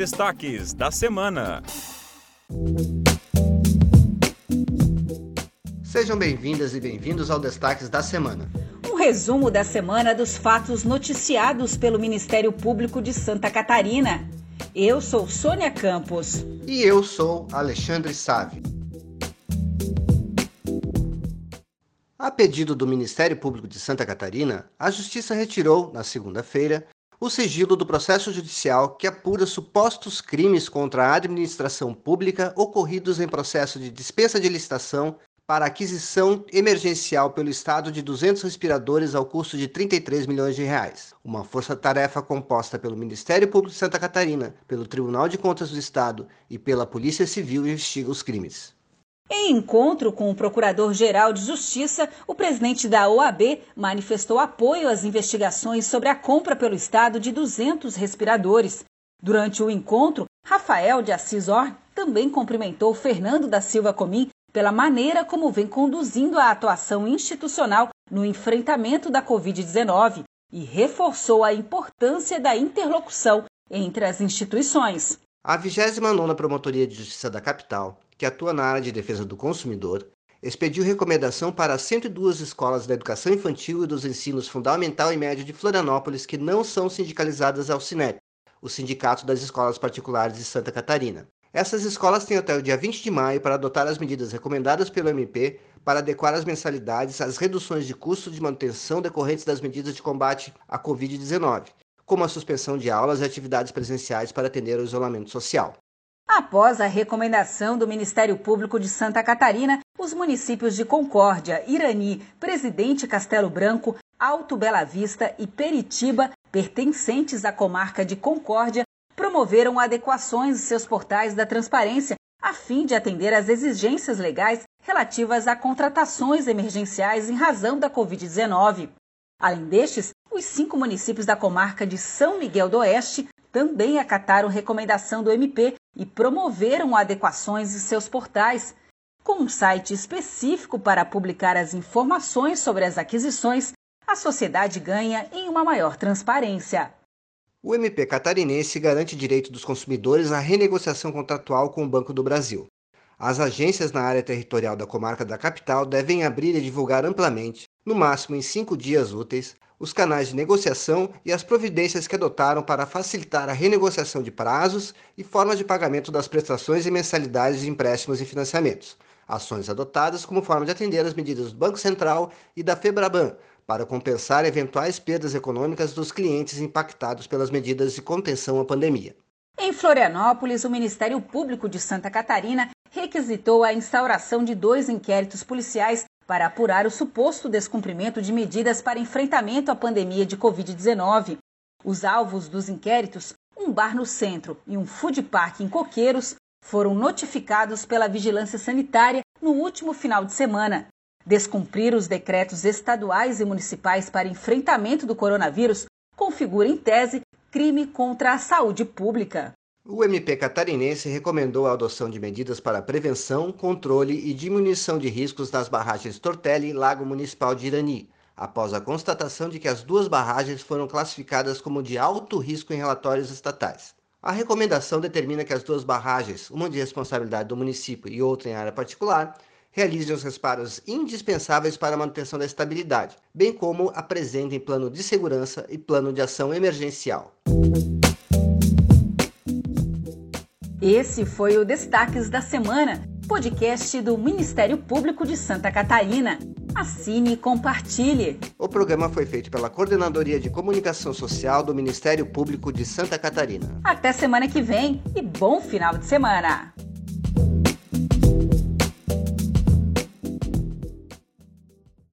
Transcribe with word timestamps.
destaques 0.00 0.72
da 0.72 0.90
semana. 0.90 1.62
Sejam 5.84 6.16
bem-vindas 6.16 6.74
e 6.74 6.80
bem-vindos 6.80 7.30
ao 7.30 7.38
Destaques 7.38 7.90
da 7.90 8.02
Semana. 8.02 8.50
Um 8.90 8.94
resumo 8.94 9.50
da 9.50 9.62
semana 9.62 10.14
dos 10.14 10.38
fatos 10.38 10.84
noticiados 10.84 11.76
pelo 11.76 11.98
Ministério 11.98 12.50
Público 12.50 13.02
de 13.02 13.12
Santa 13.12 13.50
Catarina. 13.50 14.26
Eu 14.74 15.02
sou 15.02 15.28
Sônia 15.28 15.70
Campos. 15.70 16.46
E 16.66 16.82
eu 16.82 17.04
sou 17.04 17.46
Alexandre 17.52 18.14
Save. 18.14 18.62
A 22.18 22.30
pedido 22.30 22.74
do 22.74 22.86
Ministério 22.86 23.36
Público 23.36 23.68
de 23.68 23.78
Santa 23.78 24.06
Catarina, 24.06 24.64
a 24.78 24.90
Justiça 24.90 25.34
retirou, 25.34 25.92
na 25.92 26.02
segunda-feira, 26.02 26.86
o 27.22 27.28
sigilo 27.28 27.76
do 27.76 27.84
processo 27.84 28.32
judicial 28.32 28.96
que 28.96 29.06
apura 29.06 29.44
supostos 29.44 30.22
crimes 30.22 30.70
contra 30.70 31.04
a 31.04 31.14
administração 31.16 31.92
pública 31.92 32.54
ocorridos 32.56 33.20
em 33.20 33.28
processo 33.28 33.78
de 33.78 33.90
dispensa 33.90 34.40
de 34.40 34.48
licitação 34.48 35.18
para 35.46 35.66
aquisição 35.66 36.42
emergencial 36.50 37.30
pelo 37.30 37.50
Estado 37.50 37.92
de 37.92 38.00
200 38.00 38.42
respiradores 38.42 39.14
ao 39.14 39.26
custo 39.26 39.58
de 39.58 39.68
33 39.68 40.26
milhões 40.26 40.56
de 40.56 40.62
reais. 40.62 41.12
Uma 41.22 41.44
força-tarefa 41.44 42.22
composta 42.22 42.78
pelo 42.78 42.96
Ministério 42.96 43.48
Público 43.48 43.74
de 43.74 43.78
Santa 43.78 43.98
Catarina, 43.98 44.54
pelo 44.66 44.86
Tribunal 44.86 45.28
de 45.28 45.36
Contas 45.36 45.70
do 45.70 45.78
Estado 45.78 46.26
e 46.48 46.58
pela 46.58 46.86
Polícia 46.86 47.26
Civil 47.26 47.66
investiga 47.66 48.10
os 48.10 48.22
crimes. 48.22 48.79
Em 49.32 49.52
encontro 49.52 50.10
com 50.10 50.28
o 50.28 50.34
Procurador-Geral 50.34 51.32
de 51.32 51.44
Justiça, 51.44 52.08
o 52.26 52.34
presidente 52.34 52.88
da 52.88 53.08
OAB 53.08 53.62
manifestou 53.76 54.40
apoio 54.40 54.88
às 54.88 55.04
investigações 55.04 55.86
sobre 55.86 56.08
a 56.08 56.16
compra 56.16 56.56
pelo 56.56 56.74
Estado 56.74 57.20
de 57.20 57.30
200 57.30 57.94
respiradores. 57.94 58.84
Durante 59.22 59.62
o 59.62 59.70
encontro, 59.70 60.24
Rafael 60.44 61.00
de 61.00 61.12
Assis 61.12 61.46
Or 61.46 61.72
também 61.94 62.28
cumprimentou 62.28 62.92
Fernando 62.92 63.46
da 63.46 63.60
Silva 63.60 63.92
Comim 63.92 64.28
pela 64.52 64.72
maneira 64.72 65.24
como 65.24 65.52
vem 65.52 65.68
conduzindo 65.68 66.36
a 66.36 66.50
atuação 66.50 67.06
institucional 67.06 67.90
no 68.10 68.24
enfrentamento 68.24 69.10
da 69.10 69.22
Covid-19 69.22 70.24
e 70.52 70.64
reforçou 70.64 71.44
a 71.44 71.54
importância 71.54 72.40
da 72.40 72.56
interlocução 72.56 73.44
entre 73.70 74.04
as 74.04 74.20
instituições. 74.20 75.20
A 75.44 75.56
29ª 75.56 76.34
Promotoria 76.34 76.84
de 76.84 76.96
Justiça 76.96 77.30
da 77.30 77.40
Capital 77.40 78.00
que 78.20 78.26
atua 78.26 78.52
na 78.52 78.64
área 78.64 78.82
de 78.82 78.92
defesa 78.92 79.24
do 79.24 79.34
consumidor, 79.34 80.06
expediu 80.42 80.84
recomendação 80.84 81.50
para 81.50 81.78
102 81.78 82.40
escolas 82.40 82.86
da 82.86 82.92
educação 82.92 83.32
infantil 83.32 83.82
e 83.82 83.86
dos 83.86 84.04
ensinos 84.04 84.46
fundamental 84.46 85.10
e 85.10 85.16
médio 85.16 85.42
de 85.42 85.54
Florianópolis 85.54 86.26
que 86.26 86.36
não 86.36 86.62
são 86.62 86.90
sindicalizadas 86.90 87.70
ao 87.70 87.80
SINEP, 87.80 88.18
o 88.60 88.68
Sindicato 88.68 89.24
das 89.24 89.40
Escolas 89.40 89.78
Particulares 89.78 90.36
de 90.36 90.44
Santa 90.44 90.70
Catarina. 90.70 91.26
Essas 91.50 91.82
escolas 91.82 92.26
têm 92.26 92.36
até 92.36 92.54
o 92.54 92.60
dia 92.60 92.76
20 92.76 93.02
de 93.02 93.10
maio 93.10 93.40
para 93.40 93.54
adotar 93.54 93.86
as 93.86 93.96
medidas 93.96 94.32
recomendadas 94.32 94.90
pelo 94.90 95.08
MP 95.08 95.58
para 95.82 96.00
adequar 96.00 96.34
as 96.34 96.44
mensalidades 96.44 97.22
às 97.22 97.38
reduções 97.38 97.86
de 97.86 97.94
custo 97.94 98.30
de 98.30 98.42
manutenção 98.42 99.00
decorrentes 99.00 99.46
das 99.46 99.62
medidas 99.62 99.94
de 99.94 100.02
combate 100.02 100.52
à 100.68 100.78
Covid-19, 100.78 101.68
como 102.04 102.22
a 102.22 102.28
suspensão 102.28 102.76
de 102.76 102.90
aulas 102.90 103.20
e 103.20 103.24
atividades 103.24 103.72
presenciais 103.72 104.30
para 104.30 104.48
atender 104.48 104.78
ao 104.78 104.84
isolamento 104.84 105.30
social. 105.30 105.74
Após 106.32 106.80
a 106.80 106.86
recomendação 106.86 107.76
do 107.76 107.88
Ministério 107.88 108.38
Público 108.38 108.78
de 108.78 108.88
Santa 108.88 109.20
Catarina, 109.20 109.80
os 109.98 110.14
municípios 110.14 110.76
de 110.76 110.84
Concórdia, 110.84 111.64
Irani, 111.66 112.18
Presidente 112.38 113.08
Castelo 113.08 113.50
Branco, 113.50 113.96
Alto 114.16 114.56
Bela 114.56 114.84
Vista 114.84 115.34
e 115.40 115.46
Peritiba, 115.48 116.30
pertencentes 116.52 117.44
à 117.44 117.52
comarca 117.52 118.04
de 118.04 118.14
Concórdia, 118.14 118.84
promoveram 119.16 119.80
adequações 119.80 120.58
de 120.58 120.62
seus 120.62 120.86
portais 120.86 121.34
da 121.34 121.44
transparência 121.44 122.14
a 122.40 122.54
fim 122.54 122.86
de 122.86 122.94
atender 122.94 123.34
às 123.34 123.48
exigências 123.48 124.20
legais 124.20 124.62
relativas 124.84 125.48
a 125.48 125.56
contratações 125.56 126.46
emergenciais 126.46 127.28
em 127.28 127.34
razão 127.34 127.76
da 127.76 127.90
Covid-19. 127.90 128.88
Além 129.42 129.66
destes, 129.66 130.10
os 130.30 130.44
cinco 130.44 130.76
municípios 130.76 131.26
da 131.26 131.34
comarca 131.34 131.84
de 131.84 131.98
São 131.98 132.38
Miguel 132.38 132.68
do 132.68 132.78
Oeste 132.78 133.28
também 133.52 133.98
acataram 133.98 134.48
recomendação 134.48 135.22
do 135.22 135.30
MP 135.30 135.74
e 135.96 136.06
promoveram 136.06 136.96
adequações 136.96 137.72
de 137.72 137.80
seus 137.80 138.08
portais, 138.08 138.74
com 139.22 139.42
um 139.42 139.48
site 139.48 139.92
específico 139.92 140.78
para 140.78 141.04
publicar 141.04 141.56
as 141.56 141.74
informações 141.74 142.58
sobre 142.58 142.84
as 142.84 142.96
aquisições, 142.96 143.72
a 144.06 144.16
sociedade 144.16 144.80
ganha 144.80 145.28
em 145.32 145.48
uma 145.48 145.62
maior 145.62 145.96
transparência. 145.96 146.92
O 147.62 147.74
MP 147.74 148.06
catarinense 148.06 148.80
garante 148.80 149.14
direito 149.14 149.52
dos 149.52 149.64
consumidores 149.64 150.32
à 150.32 150.38
renegociação 150.38 151.12
contratual 151.12 151.70
com 151.70 151.84
o 151.84 151.88
Banco 151.88 152.12
do 152.12 152.22
Brasil. 152.22 152.66
As 153.18 153.38
agências 153.38 153.92
na 153.92 154.00
área 154.00 154.22
territorial 154.22 154.74
da 154.74 154.86
comarca 154.86 155.26
da 155.26 155.36
capital 155.36 155.84
devem 155.84 156.24
abrir 156.24 156.56
e 156.56 156.60
divulgar 156.62 157.04
amplamente, 157.04 157.64
no 157.90 157.96
máximo 157.96 158.36
em 158.36 158.40
cinco 158.40 158.76
dias 158.76 159.12
úteis, 159.12 159.56
os 159.76 159.92
canais 159.92 160.28
de 160.28 160.36
negociação 160.36 161.10
e 161.24 161.32
as 161.32 161.42
providências 161.42 162.06
que 162.06 162.14
adotaram 162.14 162.62
para 162.62 162.86
facilitar 162.86 163.48
a 163.48 163.52
renegociação 163.52 164.22
de 164.22 164.30
prazos 164.30 164.94
e 165.18 165.24
formas 165.24 165.58
de 165.58 165.64
pagamento 165.64 166.12
das 166.12 166.28
prestações 166.28 166.86
e 166.86 166.90
mensalidades 166.90 167.62
de 167.62 167.68
empréstimos 167.68 168.20
e 168.20 168.24
financiamentos. 168.24 168.96
Ações 169.26 169.68
adotadas 169.68 170.24
como 170.24 170.40
forma 170.40 170.64
de 170.64 170.70
atender 170.70 171.04
às 171.04 171.14
medidas 171.14 171.50
do 171.50 171.58
Banco 171.58 171.78
Central 171.78 172.30
e 172.56 172.62
da 172.62 172.76
Febraban 172.76 173.34
para 173.66 173.84
compensar 173.84 174.44
eventuais 174.44 175.00
perdas 175.00 175.34
econômicas 175.34 175.92
dos 175.92 176.12
clientes 176.12 176.60
impactados 176.60 177.26
pelas 177.26 177.50
medidas 177.50 177.92
de 177.92 178.02
contenção 178.02 178.60
à 178.60 178.64
pandemia. 178.64 179.16
Em 179.58 179.72
Florianópolis, 179.72 180.62
o 180.62 180.70
Ministério 180.70 181.20
Público 181.20 181.68
de 181.68 181.80
Santa 181.80 182.08
Catarina 182.08 182.70
requisitou 182.90 183.64
a 183.64 183.72
instauração 183.72 184.44
de 184.44 184.54
dois 184.54 184.88
inquéritos 184.88 185.42
policiais 185.42 186.04
para 186.30 186.46
apurar 186.46 186.86
o 186.86 186.90
suposto 186.92 187.48
descumprimento 187.48 188.22
de 188.22 188.32
medidas 188.32 188.80
para 188.80 189.00
enfrentamento 189.00 189.68
à 189.68 189.74
pandemia 189.74 190.24
de 190.24 190.36
Covid-19. 190.36 191.38
Os 191.84 192.04
alvos 192.04 192.46
dos 192.46 192.68
inquéritos, 192.68 193.34
um 193.58 193.72
bar 193.72 193.96
no 193.96 194.06
centro 194.06 194.56
e 194.64 194.76
um 194.76 194.86
food 194.86 195.24
park 195.24 195.58
em 195.58 195.68
Coqueiros, 195.68 196.36
foram 196.64 196.94
notificados 196.94 197.84
pela 197.84 198.06
Vigilância 198.06 198.60
Sanitária 198.60 199.22
no 199.42 199.50
último 199.50 199.92
final 199.92 200.24
de 200.24 200.32
semana. 200.32 200.86
Descumprir 201.26 201.96
os 201.96 202.06
decretos 202.06 202.64
estaduais 202.64 203.40
e 203.40 203.44
municipais 203.44 204.08
para 204.08 204.28
enfrentamento 204.28 205.06
do 205.06 205.16
coronavírus 205.16 205.86
configura, 206.16 206.68
em 206.68 206.76
tese, 206.76 207.22
crime 207.50 207.88
contra 207.88 208.34
a 208.34 208.38
saúde 208.38 208.84
pública. 208.84 209.52
O 209.92 210.04
MP 210.04 210.36
catarinense 210.36 211.08
recomendou 211.08 211.66
a 211.66 211.72
adoção 211.72 212.08
de 212.08 212.20
medidas 212.20 212.60
para 212.60 212.80
prevenção, 212.80 213.50
controle 213.50 214.30
e 214.30 214.32
diminuição 214.32 214.96
de 214.96 215.08
riscos 215.08 215.50
nas 215.50 215.68
barragens 215.68 216.16
Tortelli 216.16 216.68
e 216.68 216.72
Lago 216.72 217.04
Municipal 217.04 217.56
de 217.56 217.66
Irani, 217.66 218.08
após 218.36 218.72
a 218.72 218.80
constatação 218.80 219.48
de 219.48 219.58
que 219.58 219.66
as 219.66 219.82
duas 219.82 220.06
barragens 220.06 220.62
foram 220.62 220.86
classificadas 220.86 221.60
como 221.60 221.82
de 221.82 221.98
alto 221.98 222.38
risco 222.38 222.72
em 222.72 222.76
relatórios 222.76 223.32
estatais. 223.32 223.92
A 224.22 224.30
recomendação 224.30 225.00
determina 225.00 225.44
que 225.44 225.52
as 225.52 225.64
duas 225.64 225.82
barragens, 225.82 226.48
uma 226.50 226.70
de 226.70 226.78
responsabilidade 226.78 227.48
do 227.48 227.56
município 227.56 228.12
e 228.12 228.22
outra 228.22 228.48
em 228.48 228.54
área 228.54 228.70
particular, 228.70 229.36
realizem 229.72 230.14
os 230.14 230.22
reparos 230.22 230.80
indispensáveis 230.86 231.76
para 231.76 231.96
a 231.96 231.98
manutenção 231.98 232.38
da 232.38 232.46
estabilidade, 232.46 233.16
bem 233.34 233.52
como 233.52 233.90
apresentem 233.92 234.60
plano 234.60 234.88
de 234.88 235.02
segurança 235.02 235.66
e 235.68 235.76
plano 235.76 236.12
de 236.12 236.22
ação 236.22 236.54
emergencial. 236.54 237.34
Esse 240.80 241.26
foi 241.26 241.58
o 241.58 241.64
Destaques 241.64 242.30
da 242.30 242.40
Semana, 242.40 243.02
podcast 243.28 244.00
do 244.00 244.16
Ministério 244.16 244.78
Público 244.78 245.26
de 245.26 245.36
Santa 245.36 245.70
Catarina. 245.70 246.38
Assine 246.74 247.34
e 247.34 247.36
compartilhe. 247.36 248.40
O 248.58 248.66
programa 248.66 249.10
foi 249.10 249.26
feito 249.26 249.50
pela 249.50 249.68
Coordenadoria 249.68 250.40
de 250.40 250.48
Comunicação 250.48 251.12
Social 251.12 251.62
do 251.62 251.74
Ministério 251.74 252.24
Público 252.24 252.72
de 252.72 252.86
Santa 252.86 253.18
Catarina. 253.18 253.78
Até 253.84 254.10
semana 254.10 254.48
que 254.48 254.62
vem 254.62 255.02
e 255.14 255.20
bom 255.20 255.60
final 255.60 255.98
de 255.98 256.06
semana! 256.06 256.72